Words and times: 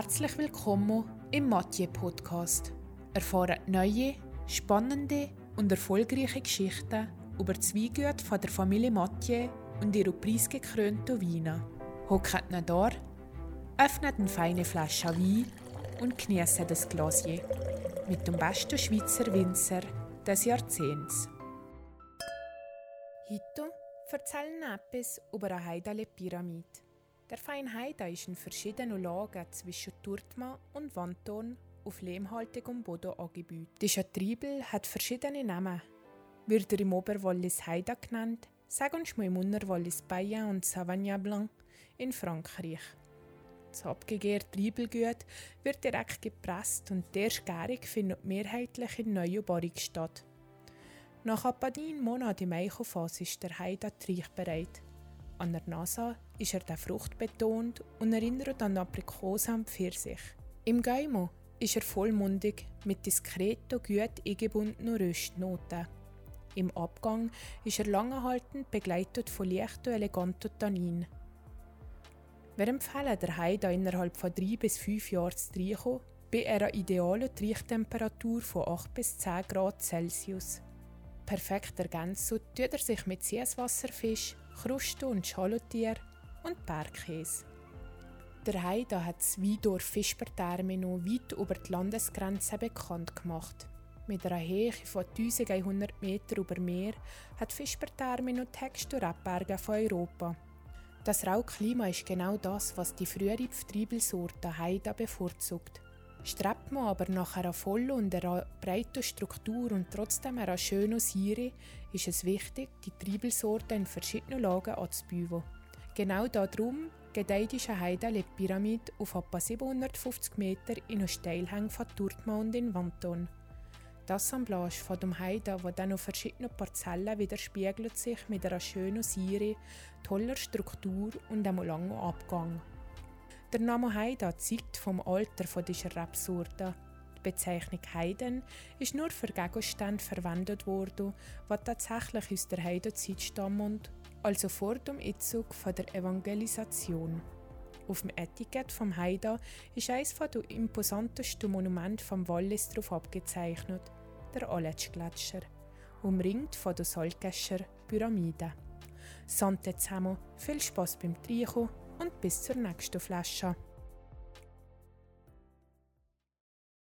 Herzlich 0.00 0.38
willkommen 0.38 1.10
im 1.32 1.48
Mathieu 1.48 1.88
Podcast. 1.88 2.72
Erfahren 3.14 3.58
neue, 3.66 4.14
spannende 4.46 5.28
und 5.56 5.72
erfolgreiche 5.72 6.40
Geschichten 6.40 7.08
über 7.36 7.52
die 7.54 7.66
von 8.20 8.40
der 8.40 8.48
Familie 8.48 8.92
Mathieu 8.92 9.48
und 9.82 9.96
ihre 9.96 10.12
preisgekrönten 10.12 11.20
Weine. 11.20 11.66
Hockt 12.08 12.44
da, 12.64 12.90
öffnet 13.76 14.20
eine 14.20 14.28
feine 14.28 14.64
Flasche 14.64 15.08
Wein 15.08 15.50
und 16.00 16.16
genießt 16.16 16.70
das 16.70 16.88
Glasier 16.88 17.42
mit 18.08 18.24
dem 18.24 18.36
besten 18.36 18.78
Schweizer 18.78 19.26
Winzer 19.32 19.80
des 20.24 20.44
Jahrzehnts. 20.44 21.28
Heute 23.28 23.72
erzählen 24.12 24.60
wir 24.60 24.74
etwas 24.74 25.20
über 25.32 25.50
eine 25.50 25.64
Heidale-Pyramide. 25.64 26.87
Der 27.30 27.38
Haida 27.74 28.06
ist 28.06 28.26
in 28.26 28.34
verschiedenen 28.34 29.02
Lagen 29.02 29.44
zwischen 29.50 29.92
Turtma 30.02 30.58
und 30.72 30.96
Wanton 30.96 31.58
auf 31.84 32.00
lehmhaltigem 32.00 32.82
Boden 32.82 33.12
angebaut. 33.18 33.68
Dieser 33.82 34.10
Triebel 34.10 34.62
hat 34.62 34.86
verschiedene 34.86 35.44
Namen. 35.44 35.82
Wird 36.46 36.72
er 36.72 36.80
im 36.80 36.94
Oberwallis 36.94 37.66
Haida 37.66 37.94
genannt, 37.94 38.48
sagen 38.66 39.02
wir 39.16 39.26
im 39.26 39.36
Unterwallis 39.36 40.00
Bayern 40.00 40.48
und 40.48 40.64
Savagnin 40.64 41.22
Blanc 41.22 41.50
in 41.98 42.12
Frankreich. 42.12 42.80
Das 43.70 43.84
abgegehrte 43.84 44.50
Triebelgut 44.50 45.26
wird 45.62 45.84
direkt 45.84 46.22
gepresst 46.22 46.90
und 46.90 47.04
die 47.14 47.20
erste 47.20 47.42
Gärung 47.42 47.82
findet 47.82 48.24
mehrheitlich 48.24 49.00
in 49.00 49.12
Neubaring 49.12 49.76
statt. 49.76 50.24
Nach 51.24 51.44
etwa 51.44 51.68
neun 51.76 52.00
Monaten 52.00 52.44
im 52.44 52.52
Eichenfass 52.54 53.20
ist 53.20 53.42
der 53.42 53.58
Haida 53.58 53.90
bereit. 54.34 54.82
An 55.36 55.52
der 55.52 55.62
Nase 55.66 56.16
ist 56.38 56.54
er 56.54 56.60
der 56.60 56.76
Frucht 56.76 57.18
betont 57.18 57.82
und 57.98 58.12
erinnert 58.12 58.62
an 58.62 58.78
Aprikose 58.78 59.52
und 59.52 59.68
Pfirsich. 59.68 60.20
Im 60.64 60.82
Geimo 60.82 61.30
ist 61.60 61.76
er 61.76 61.82
vollmundig 61.82 62.66
mit 62.84 63.04
diskreten, 63.04 63.80
gut 63.82 64.22
eingebundenen 64.26 64.96
Röstnoten. 64.96 65.86
Im 66.54 66.70
Abgang 66.76 67.30
ist 67.64 67.78
er 67.78 67.86
langanhaltend 67.86 68.70
begleitet 68.70 69.30
von 69.30 69.50
leichten, 69.50 69.92
eleganten 69.92 70.50
Tannin. 70.58 71.06
Wir 72.56 72.68
empfehlen 72.68 73.18
der 73.18 73.36
Heide 73.36 73.72
innerhalb 73.72 74.16
von 74.16 74.32
drei 74.34 74.56
bis 74.56 74.78
fünf 74.78 75.12
Jahren 75.12 75.36
zu 75.36 75.52
trinken, 75.52 76.00
bei 76.30 76.46
einer 76.46 76.74
idealen 76.74 77.34
Triechtemperatur 77.34 78.42
von 78.42 78.68
8 78.68 78.92
bis 78.92 79.16
10 79.18 79.42
Grad 79.48 79.80
Celsius. 79.80 80.60
Perfekt 81.24 81.78
ergänzt 81.78 82.28
tut 82.28 82.58
er 82.58 82.78
sich 82.78 83.06
mit 83.06 83.22
Süßwasserfisch, 83.22 84.36
Kruste 84.60 85.06
und 85.06 85.26
Schalottier 85.26 85.94
und 86.44 86.64
Bergkäse. 86.66 87.44
Der 88.46 88.62
Heide 88.62 89.04
hat 89.04 89.18
das 89.18 89.40
Weidorf 89.40 89.82
Fischberterminal 89.82 91.04
weit 91.04 91.32
über 91.32 91.54
die 91.54 91.70
Landesgrenze 91.70 92.56
bekannt 92.56 93.14
gemacht. 93.14 93.66
Mit 94.06 94.24
einer 94.24 94.40
Höhe 94.40 94.72
von 94.72 95.04
1100 95.04 96.00
Meter 96.00 96.38
über 96.38 96.58
Meer 96.58 96.94
hat 97.38 97.52
Fischberterminal 97.52 98.46
die 98.46 98.64
höchsten 98.64 99.04
Rebberge 99.04 99.58
von 99.58 99.74
Europa. 99.74 100.34
Das 101.04 101.26
raue 101.26 101.44
Klima 101.44 101.88
ist 101.88 102.06
genau 102.06 102.36
das, 102.38 102.76
was 102.76 102.94
die 102.94 103.06
frühere 103.06 103.48
Pftriebelsorte 103.48 104.56
Heide 104.56 104.94
bevorzugt. 104.94 105.80
Strebt 106.24 106.72
man 106.72 106.88
aber 106.88 107.06
nach 107.08 107.36
einer 107.36 107.52
vollen 107.52 107.90
und 107.90 108.14
einer 108.14 108.46
breiten 108.60 109.02
Struktur 109.02 109.72
und 109.72 109.90
trotzdem 109.90 110.38
einer 110.38 110.58
schönen 110.58 111.00
Siere, 111.00 111.52
ist 111.92 112.08
es 112.08 112.24
wichtig, 112.24 112.68
die 112.84 112.90
Triebelsorten 112.90 113.78
in 113.78 113.86
verschiedenen 113.86 114.40
Lagen 114.40 114.74
anzubauen. 114.74 115.42
Genau 115.98 116.28
darum 116.28 116.92
gedeiht 117.12 117.50
diese 117.50 117.80
Heide 117.80 118.22
Pyramide 118.36 118.92
auf 119.00 119.16
etwa 119.16 119.40
750 119.40 120.38
Meter 120.38 120.74
in 120.86 120.98
einer 120.98 121.08
Steilhang 121.08 121.68
von 121.70 121.88
Turtma 121.96 122.40
in 122.40 122.72
Wanton. 122.72 123.26
Die 124.08 124.12
Assemblage 124.12 124.76
von 124.76 125.00
dem 125.00 125.18
Heide, 125.18 125.56
die 125.56 125.72
dann 125.74 125.92
auf 125.92 126.02
verschiedenen 126.02 126.56
Parzellen 126.56 127.18
widerspiegelt 127.18 127.98
sich 127.98 128.28
mit 128.28 128.46
einer 128.46 128.60
schönen 128.60 129.02
Siere, 129.02 129.56
toller 130.04 130.36
Struktur 130.36 131.10
und 131.30 131.44
einem 131.44 131.64
langen 131.64 131.90
Abgang. 131.90 132.60
Der 133.52 133.58
Name 133.58 133.92
Haida 133.92 134.38
zeigt 134.38 134.76
vom 134.76 135.00
Alter 135.00 135.62
dieser 135.62 135.96
Rebsorte. 135.96 136.76
Die 137.16 137.22
Bezeichnung 137.32 137.80
Heiden 137.92 138.44
ist 138.78 138.94
nur 138.94 139.10
für 139.10 139.26
Gegenstände 139.26 140.04
verwendet 140.04 140.64
worden, 140.68 141.12
die 141.50 141.56
tatsächlich 141.64 142.30
aus 142.30 142.46
der 142.46 142.62
Heidezeit 142.62 143.20
stammen, 143.20 143.80
also 144.22 144.48
vor 144.48 144.76
dem 144.76 144.98
Einzug 144.98 145.46
der 145.64 145.94
Evangelisation. 145.94 147.20
Auf 147.88 148.02
dem 148.02 148.10
Etikett 148.16 148.70
vom 148.70 148.96
Haida 148.96 149.38
ist 149.74 149.88
eines 149.88 150.14
der 150.14 150.50
imposantesten 150.50 151.50
Monumente 151.50 152.04
vom 152.04 152.28
Wallis 152.28 152.68
darauf 152.68 152.92
abgezeichnet, 152.92 153.80
der 154.34 154.48
Aletsch-Gletscher, 154.50 155.40
umringt 156.02 156.54
von 156.54 156.74
der 156.74 156.84
Saltgescher 156.84 157.60
Pyramide. 157.86 158.52
Sante 159.26 159.74
zusammen, 159.76 160.18
viel 160.36 160.60
Spaß 160.60 160.98
beim 160.98 161.20
Trinken 161.22 161.68
und 161.98 162.20
bis 162.20 162.42
zur 162.42 162.56
nächsten 162.56 163.00
Flasche. 163.00 163.56